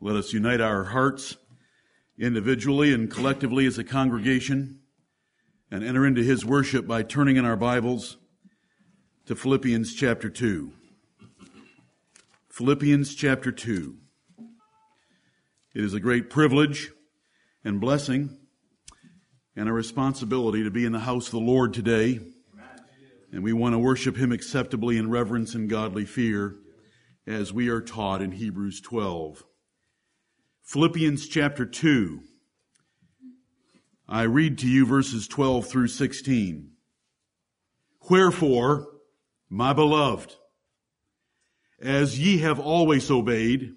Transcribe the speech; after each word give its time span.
Let 0.00 0.16
us 0.16 0.32
unite 0.32 0.60
our 0.60 0.84
hearts 0.84 1.36
individually 2.18 2.92
and 2.92 3.10
collectively 3.10 3.64
as 3.64 3.78
a 3.78 3.84
congregation 3.84 4.80
and 5.70 5.84
enter 5.84 6.04
into 6.04 6.22
his 6.22 6.44
worship 6.44 6.86
by 6.86 7.04
turning 7.04 7.36
in 7.36 7.44
our 7.44 7.56
Bibles 7.56 8.16
to 9.26 9.36
Philippians 9.36 9.94
chapter 9.94 10.28
2. 10.28 10.72
Philippians 12.48 13.14
chapter 13.14 13.52
2. 13.52 13.96
It 15.74 15.84
is 15.84 15.94
a 15.94 16.00
great 16.00 16.28
privilege 16.28 16.90
and 17.64 17.80
blessing 17.80 18.36
and 19.56 19.68
a 19.68 19.72
responsibility 19.72 20.64
to 20.64 20.70
be 20.70 20.84
in 20.84 20.92
the 20.92 21.00
house 21.00 21.26
of 21.26 21.32
the 21.32 21.38
Lord 21.38 21.72
today. 21.72 22.18
And 23.32 23.44
we 23.44 23.52
want 23.52 23.74
to 23.74 23.78
worship 23.78 24.16
him 24.16 24.32
acceptably 24.32 24.98
in 24.98 25.08
reverence 25.08 25.54
and 25.54 25.70
godly 25.70 26.04
fear 26.04 26.56
as 27.28 27.52
we 27.52 27.68
are 27.68 27.80
taught 27.80 28.20
in 28.20 28.32
Hebrews 28.32 28.80
12. 28.80 29.44
Philippians 30.64 31.28
chapter 31.28 31.66
2. 31.66 32.20
I 34.08 34.22
read 34.22 34.56
to 34.58 34.66
you 34.66 34.86
verses 34.86 35.28
12 35.28 35.68
through 35.68 35.88
16. 35.88 36.70
Wherefore, 38.08 38.88
my 39.50 39.74
beloved, 39.74 40.34
as 41.82 42.18
ye 42.18 42.38
have 42.38 42.58
always 42.58 43.10
obeyed, 43.10 43.74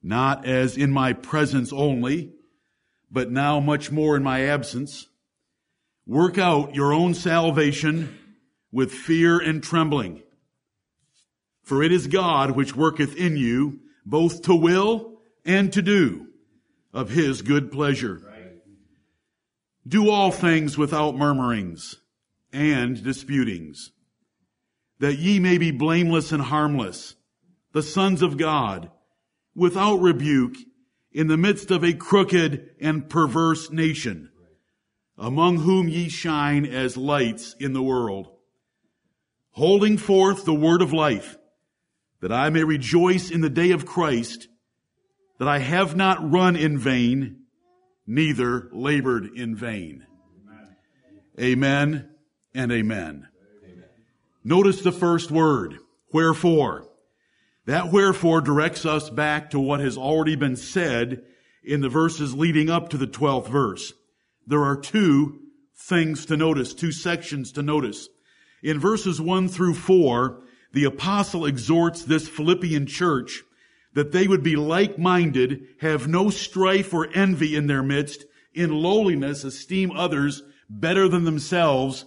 not 0.00 0.46
as 0.46 0.76
in 0.76 0.92
my 0.92 1.14
presence 1.14 1.72
only, 1.72 2.32
but 3.10 3.32
now 3.32 3.58
much 3.58 3.90
more 3.90 4.16
in 4.16 4.22
my 4.22 4.44
absence, 4.46 5.08
work 6.06 6.38
out 6.38 6.76
your 6.76 6.92
own 6.92 7.12
salvation 7.12 8.16
with 8.70 8.92
fear 8.92 9.40
and 9.40 9.64
trembling. 9.64 10.22
For 11.64 11.82
it 11.82 11.90
is 11.90 12.06
God 12.06 12.52
which 12.52 12.76
worketh 12.76 13.16
in 13.16 13.36
you 13.36 13.80
both 14.06 14.42
to 14.42 14.54
will 14.54 15.17
and 15.44 15.72
to 15.72 15.82
do 15.82 16.28
of 16.92 17.10
his 17.10 17.42
good 17.42 17.70
pleasure. 17.70 18.22
Do 19.86 20.10
all 20.10 20.30
things 20.30 20.76
without 20.76 21.16
murmurings 21.16 21.96
and 22.52 23.02
disputings, 23.02 23.92
that 24.98 25.18
ye 25.18 25.38
may 25.38 25.58
be 25.58 25.70
blameless 25.70 26.32
and 26.32 26.42
harmless, 26.42 27.14
the 27.72 27.82
sons 27.82 28.20
of 28.20 28.36
God, 28.36 28.90
without 29.54 29.96
rebuke, 29.96 30.56
in 31.10 31.26
the 31.26 31.36
midst 31.36 31.70
of 31.70 31.82
a 31.82 31.94
crooked 31.94 32.70
and 32.80 33.08
perverse 33.08 33.70
nation, 33.70 34.30
among 35.16 35.58
whom 35.58 35.88
ye 35.88 36.08
shine 36.08 36.66
as 36.66 36.96
lights 36.96 37.56
in 37.58 37.72
the 37.72 37.82
world, 37.82 38.30
holding 39.52 39.96
forth 39.96 40.44
the 40.44 40.54
word 40.54 40.82
of 40.82 40.92
life, 40.92 41.38
that 42.20 42.30
I 42.30 42.50
may 42.50 42.62
rejoice 42.62 43.30
in 43.30 43.40
the 43.40 43.50
day 43.50 43.70
of 43.70 43.86
Christ, 43.86 44.48
that 45.38 45.48
I 45.48 45.58
have 45.58 45.96
not 45.96 46.30
run 46.30 46.56
in 46.56 46.78
vain, 46.78 47.44
neither 48.06 48.68
labored 48.72 49.26
in 49.34 49.54
vain. 49.54 50.04
Amen, 51.40 52.08
and 52.54 52.72
amen. 52.72 53.28
amen. 53.64 53.84
Notice 54.42 54.82
the 54.82 54.92
first 54.92 55.30
word, 55.30 55.76
wherefore. 56.12 56.88
That 57.66 57.92
wherefore 57.92 58.40
directs 58.40 58.84
us 58.84 59.10
back 59.10 59.50
to 59.50 59.60
what 59.60 59.80
has 59.80 59.96
already 59.96 60.34
been 60.34 60.56
said 60.56 61.22
in 61.62 61.80
the 61.80 61.88
verses 61.88 62.34
leading 62.34 62.70
up 62.70 62.88
to 62.88 62.96
the 62.96 63.06
12th 63.06 63.48
verse. 63.48 63.92
There 64.46 64.64
are 64.64 64.76
two 64.76 65.38
things 65.76 66.26
to 66.26 66.36
notice, 66.36 66.74
two 66.74 66.92
sections 66.92 67.52
to 67.52 67.62
notice. 67.62 68.08
In 68.62 68.80
verses 68.80 69.20
1 69.20 69.48
through 69.48 69.74
4, 69.74 70.42
the 70.72 70.84
apostle 70.84 71.46
exhorts 71.46 72.02
this 72.02 72.28
Philippian 72.28 72.86
church 72.86 73.44
that 73.94 74.12
they 74.12 74.28
would 74.28 74.42
be 74.42 74.56
like-minded, 74.56 75.66
have 75.80 76.08
no 76.08 76.30
strife 76.30 76.92
or 76.92 77.08
envy 77.14 77.56
in 77.56 77.66
their 77.66 77.82
midst, 77.82 78.24
in 78.54 78.72
lowliness 78.72 79.44
esteem 79.44 79.90
others 79.92 80.42
better 80.68 81.08
than 81.08 81.24
themselves, 81.24 82.04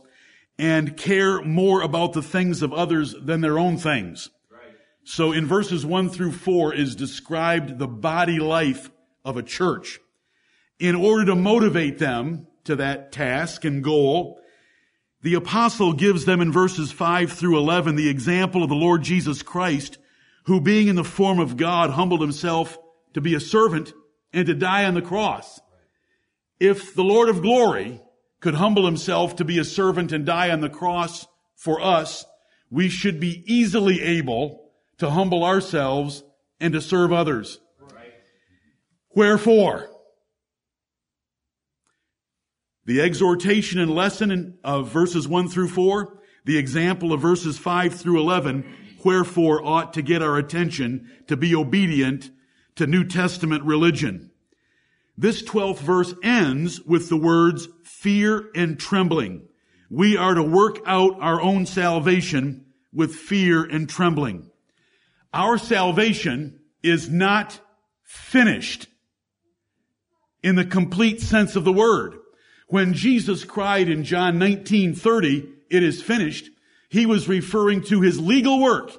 and 0.58 0.96
care 0.96 1.42
more 1.42 1.82
about 1.82 2.14
the 2.14 2.22
things 2.22 2.62
of 2.62 2.72
others 2.74 3.16
than 3.20 3.42
their 3.42 3.58
own 3.58 3.78
things. 3.78 4.30
Right. 4.52 4.62
So 5.04 5.32
in 5.32 5.48
verses 5.48 5.86
1 5.86 6.10
through 6.10 6.34
4 6.34 6.74
is 6.74 6.96
described 6.96 7.80
the 7.80 7.88
body 7.88 8.40
life 8.40 8.92
of 9.26 9.38
a 9.38 9.44
church. 9.44 10.00
In 10.80 10.96
order 10.96 11.26
to 11.26 11.36
motivate 11.36 12.00
them 12.00 12.48
to 12.66 12.76
that 12.76 13.12
task 13.12 13.66
and 13.66 13.84
goal, 13.84 14.40
the 15.22 15.36
apostle 15.36 15.94
gives 15.94 16.26
them 16.26 16.42
in 16.42 16.52
verses 16.52 16.92
5 16.92 17.32
through 17.32 17.58
11 17.58 17.96
the 17.96 18.10
example 18.10 18.64
of 18.64 18.70
the 18.70 18.76
Lord 18.76 19.04
Jesus 19.04 19.44
Christ, 19.44 19.98
who 20.46 20.62
being 20.62 20.88
in 20.88 20.96
the 20.96 21.04
form 21.04 21.40
of 21.40 21.58
God 21.58 21.92
humbled 21.92 22.22
himself 22.22 22.78
to 23.14 23.22
be 23.22 23.36
a 23.36 23.40
servant 23.40 23.94
and 24.34 24.46
to 24.48 24.54
die 24.54 24.86
on 24.86 24.94
the 24.94 25.02
cross. 25.02 25.60
If 26.60 26.94
the 26.94 27.04
Lord 27.04 27.30
of 27.30 27.42
glory 27.42 28.02
could 28.40 28.56
humble 28.56 28.86
himself 28.86 29.36
to 29.38 29.46
be 29.46 29.60
a 29.60 29.64
servant 29.64 30.12
and 30.12 30.26
die 30.26 30.50
on 30.50 30.62
the 30.62 30.70
cross 30.70 31.28
for 31.56 31.82
us, 31.82 32.26
we 32.70 32.90
should 32.90 33.20
be 33.20 33.44
easily 33.46 34.02
able 34.02 34.72
to 34.98 35.10
humble 35.10 35.44
ourselves 35.44 36.24
and 36.60 36.74
to 36.74 36.82
serve 36.82 37.12
others. 37.12 37.60
Right. 37.80 38.14
Wherefore, 39.14 39.90
the 42.86 43.02
exhortation 43.02 43.80
and 43.80 43.94
lesson 43.94 44.58
of 44.64 44.90
verses 44.90 45.28
1 45.28 45.50
through 45.50 45.70
4, 45.70 46.18
the 46.46 46.58
example 46.58 47.14
of 47.14 47.22
verses 47.22 47.58
5 47.58 47.94
through 47.96 48.20
11, 48.20 48.66
wherefore 49.04 49.66
ought 49.66 49.94
to 49.94 50.02
get 50.02 50.22
our 50.22 50.38
attention 50.38 51.10
to 51.28 51.38
be 51.38 51.56
obedient 51.56 52.32
to 52.76 52.88
New 52.88 53.04
Testament 53.04 53.64
religion. 53.64 54.32
This 55.18 55.44
12th 55.44 55.80
verse 55.80 56.14
ends 56.24 56.82
with 56.82 57.10
the 57.10 57.18
words 57.18 57.68
fear 57.84 58.50
and 58.56 58.80
trembling. 58.80 59.44
We 59.90 60.18
are 60.18 60.34
to 60.34 60.44
work 60.44 60.80
out 60.86 61.18
our 61.20 61.42
own 61.42 61.66
salvation 61.66 62.66
with 62.94 63.14
fear 63.14 63.64
and 63.64 63.88
trembling. 63.88 64.50
Our 65.34 65.58
salvation 65.58 66.60
is 66.82 67.10
not 67.10 67.60
finished 68.04 68.88
in 70.44 70.56
the 70.56 70.66
complete 70.66 71.22
sense 71.22 71.56
of 71.56 71.64
the 71.64 71.74
word. 71.74 72.16
When 72.68 72.94
Jesus 72.94 73.44
cried 73.44 73.90
in 73.90 74.04
John 74.04 74.40
19:30, 74.40 75.48
it 75.70 75.84
is 75.84 76.02
finished, 76.02 76.50
he 76.92 77.06
was 77.06 77.30
referring 77.30 77.82
to 77.82 78.02
his 78.02 78.20
legal 78.20 78.60
work 78.60 78.92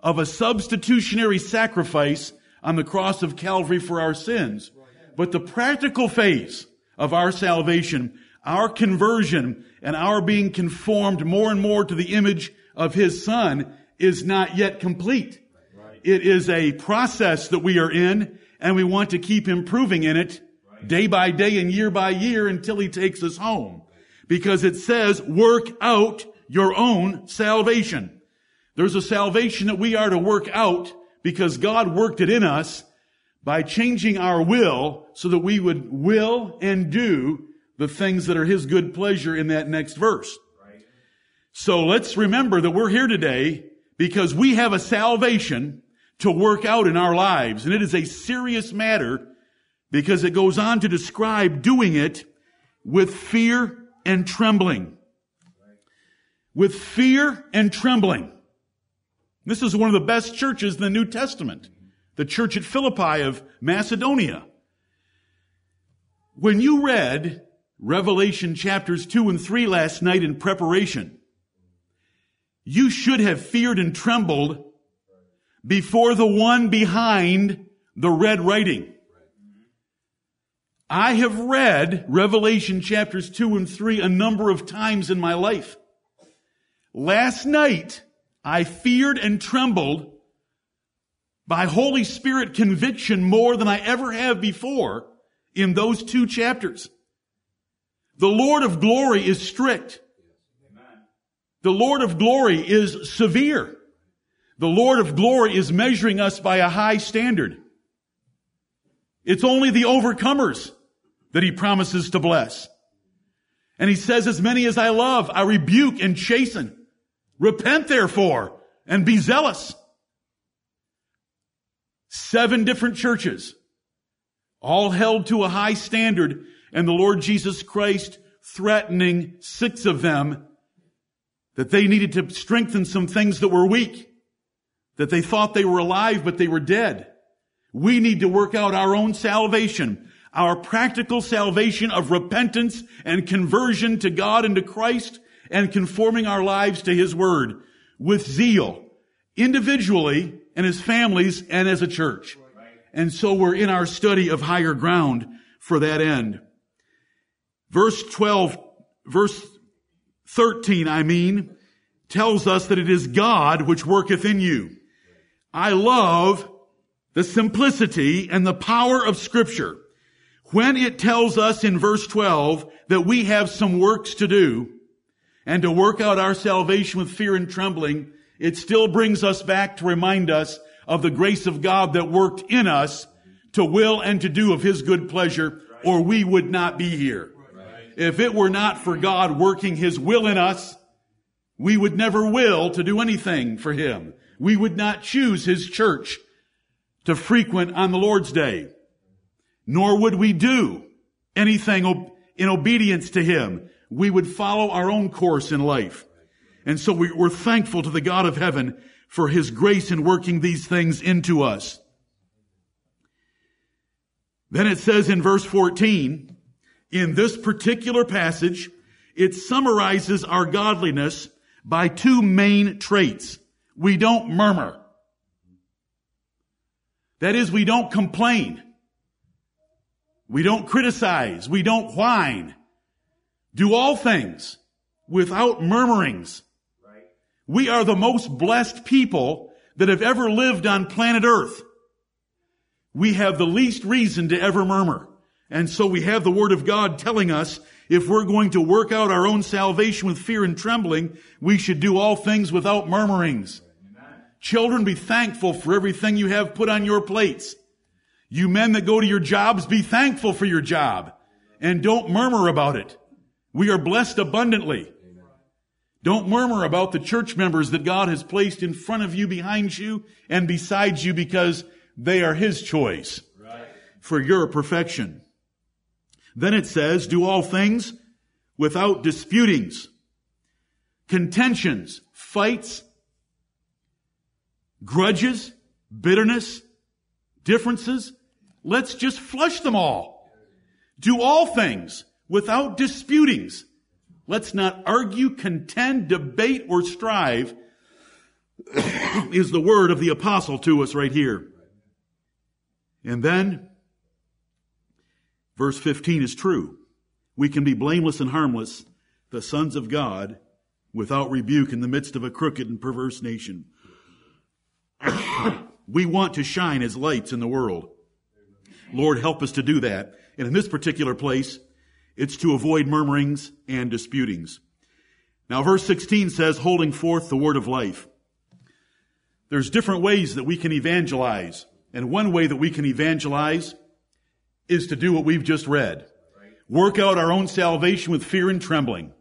of 0.00 0.18
a 0.18 0.26
substitutionary 0.26 1.38
sacrifice 1.38 2.32
on 2.64 2.74
the 2.74 2.82
cross 2.82 3.22
of 3.22 3.36
Calvary 3.36 3.78
for 3.78 4.00
our 4.00 4.12
sins. 4.12 4.72
But 5.16 5.30
the 5.30 5.38
practical 5.38 6.08
phase 6.08 6.66
of 6.98 7.14
our 7.14 7.30
salvation, 7.30 8.18
our 8.44 8.68
conversion, 8.68 9.64
and 9.82 9.94
our 9.94 10.20
being 10.20 10.50
conformed 10.50 11.24
more 11.24 11.52
and 11.52 11.60
more 11.60 11.84
to 11.84 11.94
the 11.94 12.14
image 12.14 12.52
of 12.74 12.94
his 12.94 13.24
son 13.24 13.72
is 14.00 14.24
not 14.24 14.56
yet 14.56 14.80
complete. 14.80 15.40
It 16.02 16.22
is 16.22 16.50
a 16.50 16.72
process 16.72 17.48
that 17.48 17.60
we 17.60 17.78
are 17.78 17.90
in 17.90 18.36
and 18.58 18.74
we 18.74 18.82
want 18.82 19.10
to 19.10 19.20
keep 19.20 19.46
improving 19.46 20.02
in 20.02 20.16
it 20.16 20.40
day 20.84 21.06
by 21.06 21.30
day 21.30 21.60
and 21.60 21.70
year 21.70 21.92
by 21.92 22.10
year 22.10 22.48
until 22.48 22.80
he 22.80 22.88
takes 22.88 23.22
us 23.22 23.36
home. 23.36 23.82
Because 24.26 24.64
it 24.64 24.74
says, 24.74 25.22
work 25.22 25.68
out 25.80 26.26
your 26.48 26.76
own 26.76 27.28
salvation. 27.28 28.20
There's 28.74 28.94
a 28.94 29.02
salvation 29.02 29.66
that 29.68 29.78
we 29.78 29.94
are 29.94 30.10
to 30.10 30.18
work 30.18 30.48
out 30.52 30.92
because 31.22 31.58
God 31.58 31.94
worked 31.94 32.20
it 32.20 32.30
in 32.30 32.44
us 32.44 32.84
by 33.42 33.62
changing 33.62 34.18
our 34.18 34.42
will 34.42 35.06
so 35.14 35.28
that 35.28 35.38
we 35.38 35.60
would 35.60 35.90
will 35.90 36.58
and 36.60 36.90
do 36.90 37.48
the 37.78 37.88
things 37.88 38.26
that 38.26 38.36
are 38.36 38.44
his 38.44 38.66
good 38.66 38.92
pleasure 38.92 39.34
in 39.34 39.48
that 39.48 39.68
next 39.68 39.94
verse. 39.94 40.36
So 41.52 41.84
let's 41.86 42.16
remember 42.16 42.60
that 42.60 42.70
we're 42.70 42.88
here 42.88 43.08
today 43.08 43.64
because 43.96 44.34
we 44.34 44.54
have 44.54 44.72
a 44.72 44.78
salvation 44.78 45.82
to 46.18 46.30
work 46.30 46.64
out 46.64 46.86
in 46.86 46.96
our 46.96 47.14
lives. 47.14 47.64
And 47.64 47.74
it 47.74 47.82
is 47.82 47.94
a 47.94 48.04
serious 48.04 48.72
matter 48.72 49.26
because 49.90 50.24
it 50.24 50.30
goes 50.30 50.58
on 50.58 50.80
to 50.80 50.88
describe 50.88 51.62
doing 51.62 51.94
it 51.94 52.24
with 52.84 53.14
fear 53.14 53.76
and 54.04 54.26
trembling. 54.26 54.97
With 56.58 56.74
fear 56.74 57.44
and 57.54 57.72
trembling. 57.72 58.32
This 59.46 59.62
is 59.62 59.76
one 59.76 59.88
of 59.88 59.92
the 59.92 60.04
best 60.04 60.34
churches 60.34 60.74
in 60.74 60.80
the 60.80 60.90
New 60.90 61.04
Testament. 61.04 61.68
The 62.16 62.24
church 62.24 62.56
at 62.56 62.64
Philippi 62.64 63.22
of 63.22 63.44
Macedonia. 63.60 64.44
When 66.34 66.60
you 66.60 66.84
read 66.84 67.46
Revelation 67.78 68.56
chapters 68.56 69.06
2 69.06 69.28
and 69.28 69.40
3 69.40 69.68
last 69.68 70.02
night 70.02 70.24
in 70.24 70.34
preparation, 70.34 71.20
you 72.64 72.90
should 72.90 73.20
have 73.20 73.40
feared 73.40 73.78
and 73.78 73.94
trembled 73.94 74.64
before 75.64 76.16
the 76.16 76.26
one 76.26 76.70
behind 76.70 77.66
the 77.94 78.10
red 78.10 78.40
writing. 78.40 78.94
I 80.90 81.12
have 81.14 81.38
read 81.38 82.04
Revelation 82.08 82.80
chapters 82.80 83.30
2 83.30 83.56
and 83.56 83.70
3 83.70 84.00
a 84.00 84.08
number 84.08 84.50
of 84.50 84.66
times 84.66 85.08
in 85.08 85.20
my 85.20 85.34
life. 85.34 85.76
Last 86.94 87.46
night, 87.46 88.02
I 88.44 88.64
feared 88.64 89.18
and 89.18 89.40
trembled 89.40 90.12
by 91.46 91.66
Holy 91.66 92.04
Spirit 92.04 92.54
conviction 92.54 93.22
more 93.22 93.56
than 93.56 93.68
I 93.68 93.78
ever 93.78 94.12
have 94.12 94.40
before 94.40 95.06
in 95.54 95.74
those 95.74 96.02
two 96.02 96.26
chapters. 96.26 96.88
The 98.18 98.28
Lord 98.28 98.62
of 98.62 98.80
glory 98.80 99.26
is 99.26 99.46
strict. 99.46 100.00
The 101.62 101.70
Lord 101.70 102.02
of 102.02 102.18
glory 102.18 102.58
is 102.58 103.12
severe. 103.12 103.76
The 104.58 104.68
Lord 104.68 104.98
of 104.98 105.16
glory 105.16 105.56
is 105.56 105.72
measuring 105.72 106.20
us 106.20 106.40
by 106.40 106.58
a 106.58 106.68
high 106.68 106.98
standard. 106.98 107.56
It's 109.24 109.44
only 109.44 109.70
the 109.70 109.82
overcomers 109.82 110.70
that 111.32 111.42
he 111.42 111.52
promises 111.52 112.10
to 112.10 112.18
bless. 112.18 112.68
And 113.78 113.88
he 113.88 113.96
says, 113.96 114.26
as 114.26 114.40
many 114.40 114.66
as 114.66 114.78
I 114.78 114.88
love, 114.88 115.30
I 115.32 115.42
rebuke 115.42 116.00
and 116.00 116.16
chasten. 116.16 116.77
Repent 117.38 117.88
therefore 117.88 118.60
and 118.86 119.04
be 119.04 119.18
zealous. 119.18 119.74
Seven 122.08 122.64
different 122.64 122.96
churches, 122.96 123.54
all 124.60 124.90
held 124.90 125.26
to 125.26 125.44
a 125.44 125.48
high 125.48 125.74
standard, 125.74 126.44
and 126.72 126.88
the 126.88 126.92
Lord 126.92 127.20
Jesus 127.20 127.62
Christ 127.62 128.18
threatening 128.54 129.36
six 129.40 129.84
of 129.86 130.02
them 130.02 130.46
that 131.56 131.70
they 131.70 131.86
needed 131.86 132.12
to 132.12 132.30
strengthen 132.30 132.84
some 132.84 133.06
things 133.06 133.40
that 133.40 133.48
were 133.48 133.66
weak, 133.66 134.08
that 134.96 135.10
they 135.10 135.20
thought 135.20 135.54
they 135.54 135.64
were 135.64 135.78
alive, 135.78 136.24
but 136.24 136.38
they 136.38 136.48
were 136.48 136.60
dead. 136.60 137.08
We 137.72 138.00
need 138.00 138.20
to 138.20 138.28
work 138.28 138.54
out 138.54 138.74
our 138.74 138.96
own 138.96 139.12
salvation, 139.12 140.10
our 140.32 140.56
practical 140.56 141.20
salvation 141.20 141.90
of 141.90 142.10
repentance 142.10 142.82
and 143.04 143.26
conversion 143.26 143.98
to 144.00 144.10
God 144.10 144.44
and 144.44 144.54
to 144.54 144.62
Christ 144.62 145.20
and 145.50 145.72
conforming 145.72 146.26
our 146.26 146.42
lives 146.42 146.82
to 146.82 146.94
His 146.94 147.14
Word 147.14 147.62
with 147.98 148.26
zeal, 148.26 148.84
individually 149.36 150.38
and 150.54 150.66
as 150.66 150.80
families 150.80 151.42
and 151.48 151.68
as 151.68 151.82
a 151.82 151.86
church. 151.86 152.36
And 152.92 153.12
so 153.12 153.34
we're 153.34 153.54
in 153.54 153.70
our 153.70 153.86
study 153.86 154.28
of 154.28 154.40
higher 154.40 154.74
ground 154.74 155.26
for 155.60 155.78
that 155.80 156.00
end. 156.00 156.40
Verse 157.70 158.02
12, 158.02 158.58
verse 159.06 159.46
13, 160.28 160.88
I 160.88 161.02
mean, 161.02 161.56
tells 162.08 162.46
us 162.46 162.66
that 162.66 162.78
it 162.78 162.90
is 162.90 163.06
God 163.06 163.62
which 163.62 163.86
worketh 163.86 164.24
in 164.24 164.40
you. 164.40 164.76
I 165.52 165.70
love 165.70 166.50
the 167.14 167.24
simplicity 167.24 168.28
and 168.30 168.46
the 168.46 168.54
power 168.54 169.04
of 169.04 169.16
scripture. 169.16 169.76
When 170.46 170.76
it 170.76 170.98
tells 170.98 171.36
us 171.36 171.64
in 171.64 171.78
verse 171.78 172.06
12 172.06 172.70
that 172.88 173.02
we 173.02 173.24
have 173.24 173.50
some 173.50 173.78
works 173.78 174.14
to 174.14 174.28
do 174.28 174.77
and 175.48 175.62
to 175.62 175.70
work 175.72 175.98
out 175.98 176.18
our 176.18 176.34
salvation 176.34 177.00
with 177.00 177.10
fear 177.10 177.34
and 177.34 177.48
trembling, 177.48 178.12
it 178.38 178.58
still 178.58 178.86
brings 178.86 179.24
us 179.24 179.42
back 179.42 179.78
to 179.78 179.86
remind 179.86 180.30
us 180.30 180.60
of 180.86 181.00
the 181.00 181.10
grace 181.10 181.46
of 181.46 181.62
God 181.62 181.94
that 181.94 182.10
worked 182.10 182.42
in 182.50 182.66
us 182.66 183.06
to 183.52 183.64
will 183.64 184.02
and 184.02 184.20
to 184.20 184.28
do 184.28 184.52
of 184.52 184.62
His 184.62 184.82
good 184.82 185.08
pleasure, 185.08 185.62
or 185.82 186.02
we 186.02 186.22
would 186.22 186.50
not 186.50 186.76
be 186.76 186.90
here. 186.90 187.32
If 187.96 188.20
it 188.20 188.34
were 188.34 188.50
not 188.50 188.76
for 188.76 188.98
God 188.98 189.40
working 189.40 189.74
His 189.74 189.98
will 189.98 190.26
in 190.26 190.36
us, 190.36 190.76
we 191.56 191.78
would 191.78 191.96
never 191.96 192.30
will 192.30 192.68
to 192.72 192.84
do 192.84 193.00
anything 193.00 193.56
for 193.56 193.72
Him. 193.72 194.12
We 194.38 194.54
would 194.54 194.76
not 194.76 195.02
choose 195.02 195.46
His 195.46 195.66
church 195.66 196.18
to 197.06 197.16
frequent 197.16 197.74
on 197.74 197.90
the 197.90 197.98
Lord's 197.98 198.32
day. 198.32 198.68
Nor 199.66 199.98
would 199.98 200.14
we 200.14 200.34
do 200.34 200.84
anything 201.34 202.12
in 202.36 202.50
obedience 202.50 203.08
to 203.10 203.24
Him. 203.24 203.70
We 203.90 204.10
would 204.10 204.26
follow 204.26 204.70
our 204.70 204.90
own 204.90 205.10
course 205.10 205.52
in 205.52 205.60
life. 205.60 206.04
And 206.66 206.78
so 206.78 206.92
we, 206.92 207.10
we're 207.12 207.30
thankful 207.30 207.82
to 207.82 207.90
the 207.90 208.00
God 208.00 208.26
of 208.26 208.36
heaven 208.36 208.80
for 209.08 209.28
his 209.28 209.50
grace 209.50 209.90
in 209.90 210.04
working 210.04 210.40
these 210.40 210.66
things 210.66 211.00
into 211.00 211.42
us. 211.42 211.80
Then 214.50 214.66
it 214.66 214.78
says 214.78 215.08
in 215.08 215.22
verse 215.22 215.44
14, 215.44 216.36
in 216.90 217.14
this 217.14 217.36
particular 217.36 218.04
passage, 218.04 218.70
it 219.14 219.34
summarizes 219.34 220.24
our 220.24 220.46
godliness 220.46 221.28
by 221.64 221.88
two 221.88 222.22
main 222.22 222.78
traits. 222.78 223.38
We 223.76 223.96
don't 223.96 224.30
murmur. 224.30 224.80
That 227.20 227.34
is, 227.34 227.50
we 227.50 227.64
don't 227.64 227.90
complain. 227.90 228.62
We 230.28 230.42
don't 230.42 230.66
criticize. 230.68 231.48
We 231.48 231.62
don't 231.62 231.94
whine. 231.96 232.54
Do 233.58 233.74
all 233.74 233.96
things 233.96 234.56
without 235.08 235.62
murmurings 235.62 236.42
we 237.48 237.70
are 237.70 237.82
the 237.82 237.96
most 237.96 238.28
blessed 238.28 238.84
people 238.84 239.50
that 239.76 239.88
have 239.88 240.02
ever 240.02 240.30
lived 240.30 240.66
on 240.66 240.86
planet 240.86 241.24
earth. 241.24 241.62
We 242.92 243.14
have 243.14 243.38
the 243.38 243.46
least 243.46 243.84
reason 243.84 244.28
to 244.28 244.40
ever 244.40 244.64
murmur. 244.64 245.08
And 245.50 245.70
so 245.70 245.86
we 245.86 246.02
have 246.02 246.24
the 246.24 246.30
word 246.30 246.52
of 246.52 246.66
God 246.66 246.98
telling 246.98 247.30
us 247.30 247.58
if 247.88 248.06
we're 248.06 248.26
going 248.26 248.50
to 248.50 248.60
work 248.60 248.92
out 248.92 249.10
our 249.10 249.26
own 249.26 249.42
salvation 249.42 250.08
with 250.08 250.18
fear 250.18 250.44
and 250.44 250.58
trembling, 250.58 251.16
we 251.40 251.56
should 251.56 251.80
do 251.80 251.96
all 251.96 252.16
things 252.16 252.52
without 252.52 252.86
murmurings. 252.86 253.62
Amen. 253.96 254.24
Children, 254.40 254.84
be 254.84 254.94
thankful 254.94 255.54
for 255.54 255.72
everything 255.74 256.18
you 256.18 256.28
have 256.28 256.54
put 256.54 256.68
on 256.68 256.84
your 256.84 257.00
plates. 257.00 257.56
You 258.28 258.48
men 258.50 258.72
that 258.72 258.84
go 258.84 259.00
to 259.00 259.06
your 259.06 259.20
jobs, 259.20 259.64
be 259.64 259.80
thankful 259.80 260.34
for 260.34 260.44
your 260.44 260.60
job 260.60 261.14
and 261.62 261.82
don't 261.82 262.10
murmur 262.10 262.48
about 262.48 262.76
it. 262.76 262.94
We 263.52 263.70
are 263.70 263.78
blessed 263.78 264.18
abundantly. 264.18 264.92
Don't 266.02 266.28
murmur 266.28 266.64
about 266.64 266.92
the 266.92 267.00
church 267.00 267.36
members 267.36 267.70
that 267.70 267.84
God 267.84 268.08
has 268.08 268.22
placed 268.22 268.62
in 268.62 268.72
front 268.72 269.02
of 269.02 269.14
you, 269.14 269.26
behind 269.26 269.76
you, 269.76 270.04
and 270.28 270.46
beside 270.46 270.98
you 270.98 271.12
because 271.12 271.64
they 271.96 272.22
are 272.22 272.34
His 272.34 272.62
choice 272.62 273.20
right. 273.38 273.66
for 274.00 274.20
your 274.20 274.46
perfection. 274.46 275.22
Then 276.36 276.54
it 276.54 276.66
says, 276.66 277.08
do 277.08 277.24
all 277.24 277.42
things 277.42 277.92
without 278.56 279.02
disputings, 279.02 279.88
contentions, 281.08 282.00
fights, 282.12 282.84
grudges, 284.84 285.52
bitterness, 286.00 286.62
differences. 287.42 288.12
Let's 288.62 288.94
just 288.94 289.18
flush 289.18 289.60
them 289.60 289.74
all. 289.74 290.30
Do 291.00 291.20
all 291.20 291.46
things 291.46 292.04
without 292.28 292.76
disputings 292.76 293.64
Let's 294.28 294.52
not 294.52 294.82
argue, 294.84 295.30
contend, 295.30 296.08
debate, 296.08 296.66
or 296.68 296.82
strive 296.82 297.56
is 299.32 299.50
the 299.50 299.60
word 299.60 299.90
of 299.90 300.00
the 300.00 300.10
apostle 300.10 300.58
to 300.60 300.82
us 300.82 300.94
right 300.94 301.10
here. 301.10 301.48
And 303.02 303.22
then, 303.22 303.70
verse 305.56 305.78
15 305.78 306.22
is 306.22 306.34
true. 306.34 306.76
We 307.36 307.48
can 307.48 307.64
be 307.64 307.72
blameless 307.72 308.20
and 308.20 308.30
harmless, 308.30 308.84
the 309.30 309.40
sons 309.40 309.76
of 309.76 309.88
God, 309.88 310.38
without 310.92 311.30
rebuke 311.30 311.72
in 311.72 311.80
the 311.80 311.88
midst 311.88 312.14
of 312.14 312.22
a 312.22 312.30
crooked 312.30 312.68
and 312.68 312.78
perverse 312.78 313.22
nation. 313.22 313.64
we 315.88 316.04
want 316.04 316.34
to 316.34 316.44
shine 316.44 316.82
as 316.82 316.98
lights 316.98 317.32
in 317.32 317.40
the 317.40 317.48
world. 317.48 317.88
Lord, 318.92 319.20
help 319.20 319.42
us 319.42 319.52
to 319.52 319.62
do 319.62 319.80
that. 319.80 320.16
And 320.36 320.46
in 320.46 320.52
this 320.52 320.68
particular 320.68 321.14
place, 321.14 321.58
it's 322.18 322.36
to 322.38 322.52
avoid 322.52 322.88
murmurings 322.88 323.52
and 323.68 323.90
disputings. 323.90 324.58
Now 325.48 325.62
verse 325.62 325.86
16 325.86 326.30
says, 326.30 326.58
holding 326.58 326.90
forth 326.90 327.28
the 327.28 327.36
word 327.36 327.56
of 327.56 327.68
life. 327.68 328.08
There's 329.50 329.70
different 329.70 330.02
ways 330.02 330.34
that 330.34 330.44
we 330.44 330.56
can 330.56 330.72
evangelize. 330.72 331.64
And 331.94 332.10
one 332.10 332.32
way 332.32 332.48
that 332.48 332.56
we 332.56 332.70
can 332.70 332.84
evangelize 332.84 333.74
is 334.68 334.88
to 334.88 334.96
do 334.96 335.12
what 335.12 335.24
we've 335.24 335.44
just 335.44 335.68
read. 335.68 336.06
Work 336.68 336.98
out 336.98 337.16
our 337.16 337.32
own 337.32 337.46
salvation 337.46 338.12
with 338.12 338.24
fear 338.24 338.50
and 338.50 338.60
trembling. 338.60 339.14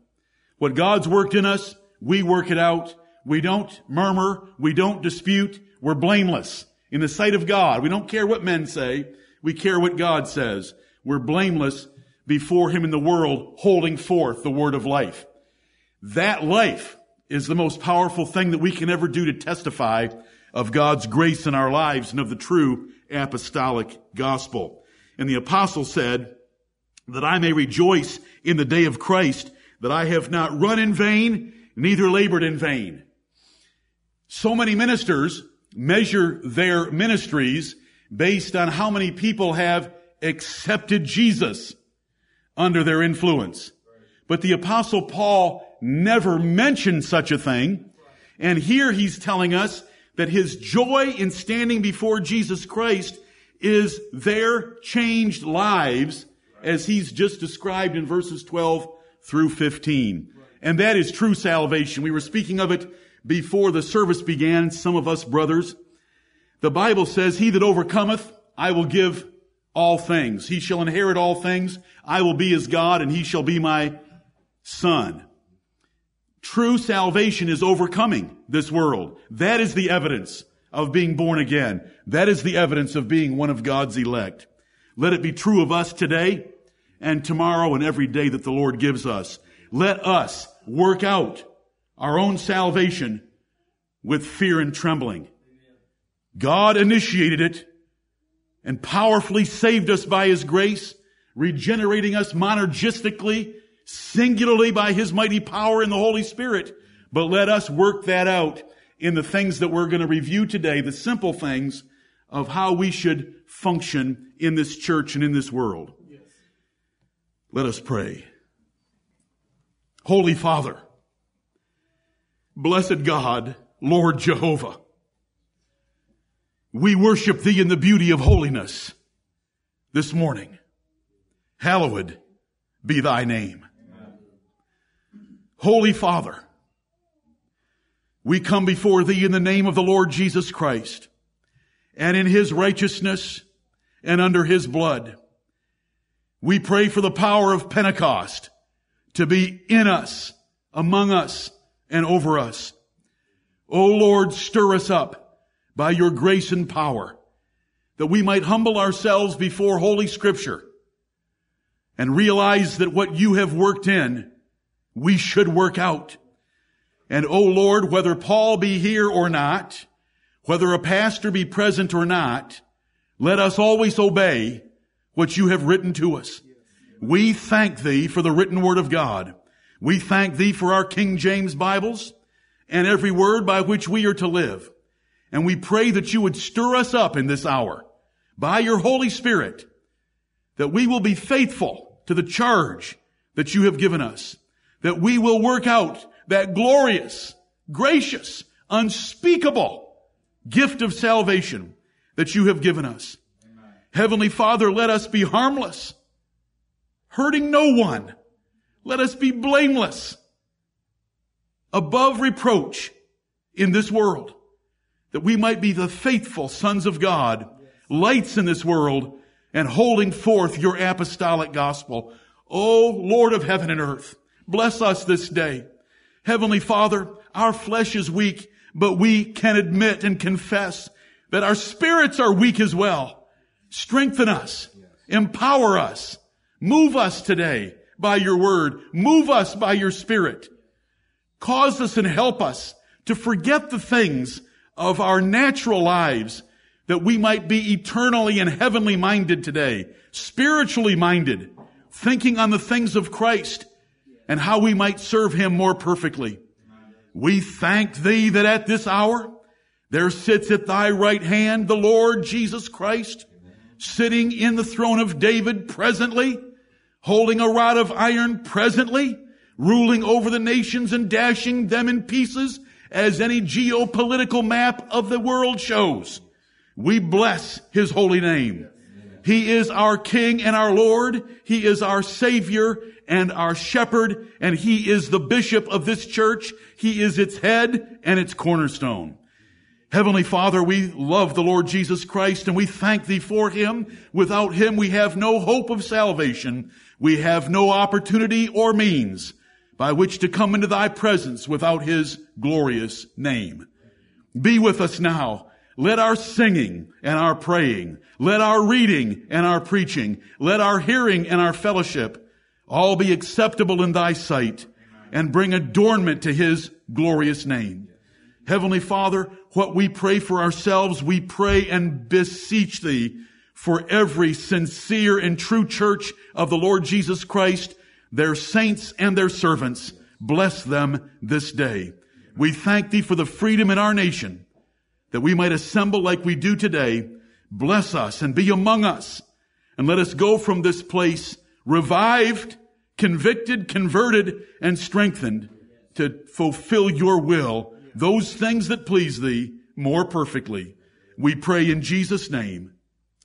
What 0.57 0.73
God's 0.73 1.07
worked 1.07 1.35
in 1.35 1.45
us, 1.45 1.75
we 2.01 2.23
work 2.23 2.49
it 2.51 2.57
out. 2.57 2.95
We 3.25 3.41
don't 3.41 3.79
murmur. 3.87 4.49
We 4.57 4.73
don't 4.73 5.03
dispute. 5.03 5.61
We're 5.81 5.93
blameless 5.95 6.65
in 6.91 6.99
the 6.99 7.07
sight 7.07 7.35
of 7.35 7.45
God. 7.45 7.83
We 7.83 7.89
don't 7.89 8.09
care 8.09 8.25
what 8.25 8.43
men 8.43 8.65
say. 8.65 9.13
We 9.43 9.53
care 9.53 9.79
what 9.79 9.97
God 9.97 10.27
says. 10.27 10.73
We're 11.05 11.19
blameless 11.19 11.87
before 12.27 12.69
him 12.69 12.83
in 12.83 12.91
the 12.91 12.99
world 12.99 13.55
holding 13.57 13.97
forth 13.97 14.43
the 14.43 14.51
word 14.51 14.75
of 14.75 14.85
life. 14.85 15.25
That 16.03 16.43
life 16.43 16.97
is 17.29 17.47
the 17.47 17.55
most 17.55 17.79
powerful 17.79 18.25
thing 18.25 18.51
that 18.51 18.59
we 18.59 18.71
can 18.71 18.89
ever 18.89 19.07
do 19.07 19.25
to 19.25 19.33
testify 19.33 20.09
of 20.53 20.71
God's 20.71 21.07
grace 21.07 21.47
in 21.47 21.55
our 21.55 21.71
lives 21.71 22.11
and 22.11 22.19
of 22.19 22.29
the 22.29 22.35
true 22.35 22.89
apostolic 23.09 23.99
gospel. 24.13 24.83
And 25.17 25.29
the 25.29 25.35
apostle 25.35 25.85
said 25.85 26.35
that 27.07 27.23
I 27.23 27.39
may 27.39 27.53
rejoice 27.53 28.19
in 28.43 28.57
the 28.57 28.65
day 28.65 28.85
of 28.85 28.99
Christ 28.99 29.51
that 29.81 29.91
I 29.91 30.05
have 30.05 30.29
not 30.29 30.59
run 30.59 30.79
in 30.79 30.93
vain, 30.93 31.53
neither 31.75 32.09
labored 32.09 32.43
in 32.43 32.57
vain. 32.57 33.03
So 34.27 34.55
many 34.55 34.75
ministers 34.75 35.43
measure 35.73 36.41
their 36.43 36.91
ministries 36.91 37.75
based 38.13 38.55
on 38.55 38.67
how 38.67 38.89
many 38.89 39.11
people 39.11 39.53
have 39.53 39.93
accepted 40.21 41.05
Jesus 41.05 41.75
under 42.57 42.83
their 42.83 43.01
influence. 43.01 43.71
But 44.27 44.41
the 44.41 44.51
apostle 44.51 45.03
Paul 45.03 45.77
never 45.79 46.39
mentioned 46.39 47.05
such 47.05 47.31
a 47.31 47.37
thing. 47.37 47.91
And 48.39 48.57
here 48.57 48.91
he's 48.91 49.19
telling 49.19 49.53
us 49.53 49.83
that 50.15 50.29
his 50.29 50.57
joy 50.57 51.13
in 51.17 51.31
standing 51.31 51.81
before 51.81 52.19
Jesus 52.19 52.65
Christ 52.65 53.17
is 53.59 53.99
their 54.11 54.73
changed 54.81 55.43
lives 55.43 56.25
as 56.63 56.85
he's 56.85 57.11
just 57.11 57.39
described 57.39 57.95
in 57.95 58.05
verses 58.05 58.43
12 58.43 58.91
through 59.21 59.49
15. 59.49 60.33
And 60.61 60.79
that 60.79 60.97
is 60.97 61.11
true 61.11 61.33
salvation. 61.33 62.03
We 62.03 62.11
were 62.11 62.19
speaking 62.19 62.59
of 62.59 62.71
it 62.71 62.89
before 63.25 63.71
the 63.71 63.83
service 63.83 64.21
began, 64.21 64.71
some 64.71 64.95
of 64.95 65.07
us 65.07 65.23
brothers. 65.23 65.75
The 66.61 66.71
Bible 66.71 67.05
says, 67.05 67.37
he 67.37 67.51
that 67.51 67.63
overcometh, 67.63 68.31
I 68.57 68.71
will 68.71 68.85
give 68.85 69.25
all 69.77 69.99
things. 69.99 70.47
He 70.47 70.59
shall 70.59 70.81
inherit 70.81 71.17
all 71.17 71.35
things. 71.35 71.77
I 72.03 72.23
will 72.23 72.33
be 72.33 72.49
his 72.49 72.65
God 72.65 73.03
and 73.03 73.11
he 73.11 73.23
shall 73.23 73.43
be 73.43 73.59
my 73.59 73.99
son. 74.63 75.23
True 76.41 76.79
salvation 76.79 77.47
is 77.47 77.61
overcoming 77.61 78.35
this 78.49 78.71
world. 78.71 79.19
That 79.29 79.59
is 79.59 79.75
the 79.75 79.91
evidence 79.91 80.43
of 80.73 80.91
being 80.91 81.15
born 81.15 81.37
again. 81.37 81.91
That 82.07 82.27
is 82.27 82.41
the 82.41 82.57
evidence 82.57 82.95
of 82.95 83.07
being 83.07 83.37
one 83.37 83.51
of 83.51 83.61
God's 83.61 83.97
elect. 83.97 84.47
Let 84.95 85.13
it 85.13 85.21
be 85.21 85.31
true 85.31 85.61
of 85.61 85.71
us 85.71 85.93
today 85.93 86.47
and 86.99 87.23
tomorrow 87.23 87.75
and 87.75 87.83
every 87.83 88.07
day 88.07 88.29
that 88.29 88.43
the 88.43 88.51
Lord 88.51 88.79
gives 88.79 89.05
us. 89.05 89.37
Let 89.71 90.03
us 90.03 90.47
work 90.65 91.03
out 91.03 91.43
our 91.99 92.17
own 92.17 92.39
salvation 92.39 93.21
with 94.03 94.25
fear 94.25 94.59
and 94.59 94.73
trembling. 94.73 95.27
God 96.35 96.77
initiated 96.77 97.41
it 97.41 97.66
and 98.67 98.83
powerfully 98.83 99.45
saved 99.45 99.89
us 99.89 100.05
by 100.05 100.27
His 100.27 100.43
grace, 100.43 100.93
regenerating 101.35 102.15
us 102.15 102.33
monergistically, 102.33 103.53
singularly 103.85 104.71
by 104.71 104.91
His 104.91 105.13
mighty 105.13 105.39
power 105.39 105.81
in 105.81 105.89
the 105.89 105.95
Holy 105.95 106.21
Spirit. 106.21 106.75
But 107.11 107.23
let 107.23 107.47
us 107.47 107.69
work 107.69 108.03
that 108.05 108.27
out 108.27 108.61
in 108.99 109.15
the 109.15 109.23
things 109.23 109.59
that 109.59 109.69
we're 109.69 109.87
going 109.87 110.01
to 110.01 110.07
review 110.07 110.45
today, 110.45 110.81
the 110.81 110.91
simple 110.91 111.31
things 111.31 111.83
of 112.29 112.49
how 112.49 112.73
we 112.73 112.91
should 112.91 113.35
function 113.47 114.33
in 114.37 114.55
this 114.55 114.77
church 114.77 115.15
and 115.15 115.23
in 115.23 115.31
this 115.31 115.49
world. 115.49 115.93
Yes. 116.05 116.23
Let 117.53 117.65
us 117.65 117.79
pray. 117.79 118.25
Holy 120.03 120.33
Father, 120.33 120.81
blessed 122.53 123.03
God, 123.03 123.55
Lord 123.81 124.19
Jehovah, 124.19 124.77
we 126.73 126.95
worship 126.95 127.41
thee 127.41 127.59
in 127.59 127.67
the 127.67 127.77
beauty 127.77 128.11
of 128.11 128.19
holiness 128.19 128.93
this 129.93 130.13
morning. 130.13 130.57
Hallowed 131.57 132.19
be 132.85 133.01
thy 133.01 133.25
name. 133.25 133.65
Holy 135.57 135.93
Father, 135.93 136.43
we 138.23 138.39
come 138.39 138.65
before 138.65 139.03
thee 139.03 139.25
in 139.25 139.31
the 139.31 139.39
name 139.39 139.65
of 139.65 139.75
the 139.75 139.81
Lord 139.81 140.11
Jesus 140.11 140.51
Christ 140.51 141.07
and 141.95 142.15
in 142.15 142.27
his 142.27 142.53
righteousness 142.53 143.41
and 144.03 144.21
under 144.21 144.43
his 144.43 144.67
blood. 144.67 145.15
We 146.41 146.59
pray 146.59 146.89
for 146.89 147.01
the 147.01 147.11
power 147.11 147.53
of 147.53 147.69
Pentecost 147.69 148.49
to 149.13 149.25
be 149.25 149.61
in 149.67 149.87
us, 149.87 150.33
among 150.73 151.11
us, 151.11 151.49
and 151.89 152.05
over 152.05 152.37
us. 152.37 152.73
O 153.67 153.87
Lord, 153.87 154.31
stir 154.33 154.75
us 154.75 154.89
up 154.89 155.26
by 155.77 155.91
your 155.91 156.09
grace 156.09 156.51
and 156.51 156.67
power, 156.67 157.15
that 157.97 158.07
we 158.07 158.23
might 158.23 158.43
humble 158.43 158.79
ourselves 158.79 159.35
before 159.35 159.77
Holy 159.77 160.07
Scripture 160.07 160.63
and 161.99 162.15
realize 162.15 162.79
that 162.79 162.91
what 162.91 163.15
you 163.15 163.35
have 163.35 163.53
worked 163.53 163.87
in, 163.87 164.31
we 164.95 165.17
should 165.17 165.47
work 165.47 165.77
out. 165.77 166.17
And 167.09 167.25
O 167.25 167.29
oh 167.29 167.41
Lord, 167.43 167.91
whether 167.91 168.15
Paul 168.15 168.57
be 168.57 168.79
here 168.79 169.07
or 169.07 169.29
not, 169.29 169.85
whether 170.43 170.73
a 170.73 170.79
pastor 170.79 171.29
be 171.29 171.45
present 171.45 171.93
or 171.93 172.05
not, 172.05 172.59
let 173.19 173.37
us 173.37 173.59
always 173.59 173.99
obey 173.99 174.63
what 175.13 175.37
you 175.37 175.47
have 175.49 175.63
written 175.63 175.93
to 175.93 176.15
us. 176.15 176.41
We 176.99 177.33
thank 177.33 177.81
thee 177.81 178.07
for 178.07 178.23
the 178.23 178.31
written 178.31 178.61
word 178.61 178.79
of 178.79 178.89
God. 178.89 179.35
We 179.79 179.99
thank 179.99 180.37
thee 180.37 180.53
for 180.53 180.73
our 180.73 180.85
King 180.85 181.17
James 181.17 181.53
Bibles 181.53 182.13
and 182.67 182.87
every 182.87 183.11
word 183.11 183.45
by 183.45 183.61
which 183.61 183.87
we 183.87 184.05
are 184.07 184.15
to 184.15 184.27
live. 184.27 184.71
And 185.31 185.45
we 185.45 185.55
pray 185.55 185.91
that 185.91 186.13
you 186.13 186.21
would 186.21 186.35
stir 186.35 186.75
us 186.75 186.93
up 186.93 187.17
in 187.17 187.27
this 187.27 187.45
hour 187.45 187.85
by 188.37 188.59
your 188.59 188.77
Holy 188.77 189.09
Spirit, 189.09 189.65
that 190.57 190.69
we 190.69 190.87
will 190.87 190.99
be 190.99 191.15
faithful 191.15 191.99
to 192.05 192.13
the 192.13 192.23
charge 192.23 192.97
that 193.35 193.53
you 193.53 193.63
have 193.63 193.77
given 193.77 194.01
us, 194.01 194.37
that 194.81 194.99
we 194.99 195.17
will 195.17 195.41
work 195.41 195.67
out 195.67 196.03
that 196.27 196.53
glorious, 196.53 197.35
gracious, 197.71 198.43
unspeakable 198.69 199.95
gift 200.47 200.81
of 200.81 200.93
salvation 200.93 201.73
that 202.15 202.35
you 202.35 202.47
have 202.47 202.61
given 202.61 202.85
us. 202.85 203.17
Amen. 203.43 203.73
Heavenly 203.93 204.29
Father, 204.29 204.71
let 204.71 204.89
us 204.89 205.07
be 205.07 205.23
harmless, 205.23 205.93
hurting 207.09 207.51
no 207.51 207.73
one. 207.75 208.13
Let 208.83 209.01
us 209.01 209.15
be 209.15 209.31
blameless, 209.31 210.15
above 211.73 212.21
reproach 212.21 212.91
in 213.53 213.73
this 213.73 213.91
world 213.91 214.33
that 215.17 215.23
we 215.23 215.35
might 215.35 215.59
be 215.59 215.71
the 215.71 215.87
faithful 215.87 216.47
sons 216.47 216.85
of 216.85 216.99
God, 216.99 217.49
lights 217.89 218.37
in 218.37 218.45
this 218.45 218.63
world, 218.63 219.19
and 219.51 219.67
holding 219.67 220.11
forth 220.11 220.59
your 220.59 220.77
apostolic 220.77 221.51
gospel. 221.51 222.13
O 222.47 222.91
Lord 222.91 223.33
of 223.33 223.43
heaven 223.43 223.71
and 223.71 223.81
earth, 223.81 224.13
bless 224.47 224.79
us 224.79 225.05
this 225.05 225.27
day. 225.27 225.65
Heavenly 226.21 226.59
Father, 226.59 227.09
our 227.33 227.51
flesh 227.51 227.95
is 227.95 228.11
weak, 228.11 228.47
but 228.75 228.99
we 228.99 229.25
can 229.25 229.55
admit 229.55 230.03
and 230.03 230.19
confess 230.19 230.87
that 231.31 231.41
our 231.41 231.55
spirits 231.55 232.19
are 232.19 232.31
weak 232.31 232.59
as 232.59 232.75
well. 232.75 233.27
Strengthen 233.71 234.29
us, 234.29 234.69
empower 235.07 235.79
us, 235.79 236.19
move 236.61 236.95
us 236.95 237.23
today 237.23 237.73
by 237.97 238.17
your 238.17 238.37
word, 238.37 238.81
move 238.93 239.31
us 239.31 239.55
by 239.55 239.73
your 239.73 239.89
spirit. 239.89 240.47
Cause 241.39 241.81
us 241.81 241.97
and 241.97 242.05
help 242.05 242.39
us 242.39 242.75
to 243.05 243.15
forget 243.15 243.71
the 243.71 243.79
things 243.79 244.41
of 244.77 245.01
our 245.01 245.19
natural 245.21 245.81
lives 245.81 246.43
that 246.85 247.03
we 247.03 247.17
might 247.17 247.47
be 247.47 247.73
eternally 247.73 248.39
and 248.39 248.49
heavenly 248.49 248.95
minded 248.95 249.43
today, 249.43 249.87
spiritually 250.11 250.95
minded, 250.95 251.49
thinking 251.91 252.37
on 252.37 252.49
the 252.49 252.59
things 252.59 252.95
of 252.95 253.11
Christ 253.11 253.65
and 254.27 254.39
how 254.39 254.59
we 254.59 254.73
might 254.73 254.99
serve 254.99 255.33
Him 255.33 255.55
more 255.55 255.75
perfectly. 255.75 256.39
We 257.13 257.41
thank 257.41 257.95
Thee 257.95 258.29
that 258.29 258.45
at 258.45 258.67
this 258.67 258.87
hour 258.87 259.33
there 259.89 260.09
sits 260.09 260.51
at 260.51 260.67
Thy 260.67 260.91
right 260.91 261.23
hand 261.23 261.67
the 261.67 261.75
Lord 261.75 262.23
Jesus 262.23 262.69
Christ, 262.69 263.25
sitting 263.77 264.31
in 264.31 264.55
the 264.55 264.63
throne 264.63 264.99
of 264.99 265.19
David 265.19 265.67
presently, 265.67 266.39
holding 267.01 267.41
a 267.41 267.47
rod 267.49 267.77
of 267.77 267.91
iron 267.91 268.43
presently, 268.43 269.17
ruling 269.57 270.03
over 270.03 270.29
the 270.29 270.39
nations 270.39 270.93
and 270.93 271.09
dashing 271.09 271.67
them 271.67 271.89
in 271.89 272.03
pieces 272.03 272.59
as 272.91 273.21
any 273.21 273.41
geopolitical 273.41 274.45
map 274.45 274.87
of 274.91 275.09
the 275.09 275.19
world 275.19 275.59
shows. 275.59 276.21
We 276.75 276.99
bless 276.99 277.59
His 277.71 277.91
holy 277.91 278.21
name. 278.21 278.69
He 279.25 279.51
is 279.51 279.69
our 279.69 279.97
King 279.97 280.41
and 280.41 280.55
our 280.55 280.71
Lord. 280.71 281.23
He 281.43 281.65
is 281.65 281.81
our 281.81 282.01
Savior 282.01 282.77
and 283.07 283.31
our 283.31 283.55
Shepherd, 283.55 284.27
and 284.39 284.55
He 284.55 284.89
is 284.89 285.09
the 285.09 285.19
Bishop 285.19 285.67
of 285.67 285.85
this 285.85 286.05
church. 286.05 286.53
He 286.77 287.01
is 287.01 287.19
its 287.19 287.37
head 287.37 287.99
and 288.03 288.19
its 288.19 288.33
cornerstone. 288.33 289.17
Heavenly 289.89 290.23
Father, 290.23 290.61
we 290.61 290.91
love 290.91 291.33
the 291.33 291.43
Lord 291.43 291.67
Jesus 291.67 292.03
Christ 292.03 292.47
and 292.47 292.57
we 292.57 292.65
thank 292.65 293.05
Thee 293.05 293.19
for 293.19 293.49
Him. 293.49 293.87
Without 294.11 294.53
Him, 294.53 294.75
we 294.75 294.89
have 294.89 295.15
no 295.15 295.39
hope 295.39 295.69
of 295.69 295.83
salvation. 295.83 296.71
We 296.99 297.21
have 297.21 297.49
no 297.49 297.69
opportunity 297.69 298.49
or 298.49 298.73
means 298.73 299.33
by 299.77 299.91
which 299.91 300.19
to 300.19 300.27
come 300.27 300.55
into 300.55 300.67
thy 300.67 300.89
presence 300.89 301.47
without 301.47 301.83
his 301.83 302.19
glorious 302.39 303.05
name. 303.15 303.67
Be 304.39 304.59
with 304.59 304.81
us 304.81 304.99
now. 304.99 305.47
Let 305.77 305.99
our 305.99 306.15
singing 306.15 306.91
and 307.03 307.19
our 307.19 307.35
praying, 307.35 307.99
let 308.17 308.41
our 308.41 308.65
reading 308.65 309.27
and 309.29 309.45
our 309.45 309.61
preaching, 309.61 310.19
let 310.39 310.59
our 310.59 310.79
hearing 310.79 311.27
and 311.27 311.39
our 311.39 311.53
fellowship 311.53 312.27
all 312.67 312.95
be 312.95 313.13
acceptable 313.13 313.83
in 313.83 313.91
thy 313.91 314.13
sight 314.13 314.65
and 315.11 315.31
bring 315.31 315.53
adornment 315.53 316.23
to 316.23 316.33
his 316.33 316.71
glorious 316.91 317.45
name. 317.45 317.89
Heavenly 318.47 318.79
Father, 318.79 319.29
what 319.51 319.75
we 319.75 319.87
pray 319.87 320.19
for 320.19 320.41
ourselves, 320.41 321.03
we 321.03 321.21
pray 321.21 321.69
and 321.69 322.09
beseech 322.09 322.81
thee 322.81 323.19
for 323.53 323.85
every 323.89 324.33
sincere 324.33 325.19
and 325.19 325.37
true 325.37 325.65
church 325.65 326.11
of 326.33 326.49
the 326.49 326.57
Lord 326.57 326.85
Jesus 326.85 327.23
Christ 327.23 327.75
their 328.11 328.35
saints 328.35 328.93
and 328.97 329.17
their 329.17 329.29
servants. 329.29 329.93
Bless 330.19 330.63
them 330.63 331.11
this 331.21 331.51
day. 331.51 331.93
We 332.35 332.51
thank 332.51 332.91
thee 332.91 333.01
for 333.01 333.15
the 333.15 333.25
freedom 333.25 333.69
in 333.69 333.77
our 333.77 333.93
nation 333.93 334.45
that 335.11 335.21
we 335.21 335.33
might 335.33 335.51
assemble 335.51 336.01
like 336.01 336.25
we 336.25 336.35
do 336.35 336.55
today. 336.55 337.09
Bless 337.49 337.95
us 337.95 338.21
and 338.21 338.35
be 338.35 338.49
among 338.49 338.85
us 338.85 339.21
and 339.77 339.87
let 339.87 339.99
us 339.99 340.13
go 340.13 340.37
from 340.37 340.61
this 340.61 340.83
place 340.83 341.37
revived, 341.65 342.55
convicted, 342.97 343.67
converted, 343.67 344.43
and 344.61 344.79
strengthened 344.79 345.49
to 345.95 346.25
fulfill 346.33 346.89
your 346.89 347.21
will, 347.21 347.73
those 347.93 348.33
things 348.33 348.69
that 348.69 348.85
please 348.85 349.19
thee. 349.19 349.53
more 349.75 350.05
perfectly. 350.05 350.75
We 351.19 351.35
pray 351.35 351.69
in 351.69 351.83
Jesus' 351.83 352.31
name. 352.31 352.73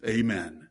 Amen. 0.07 0.62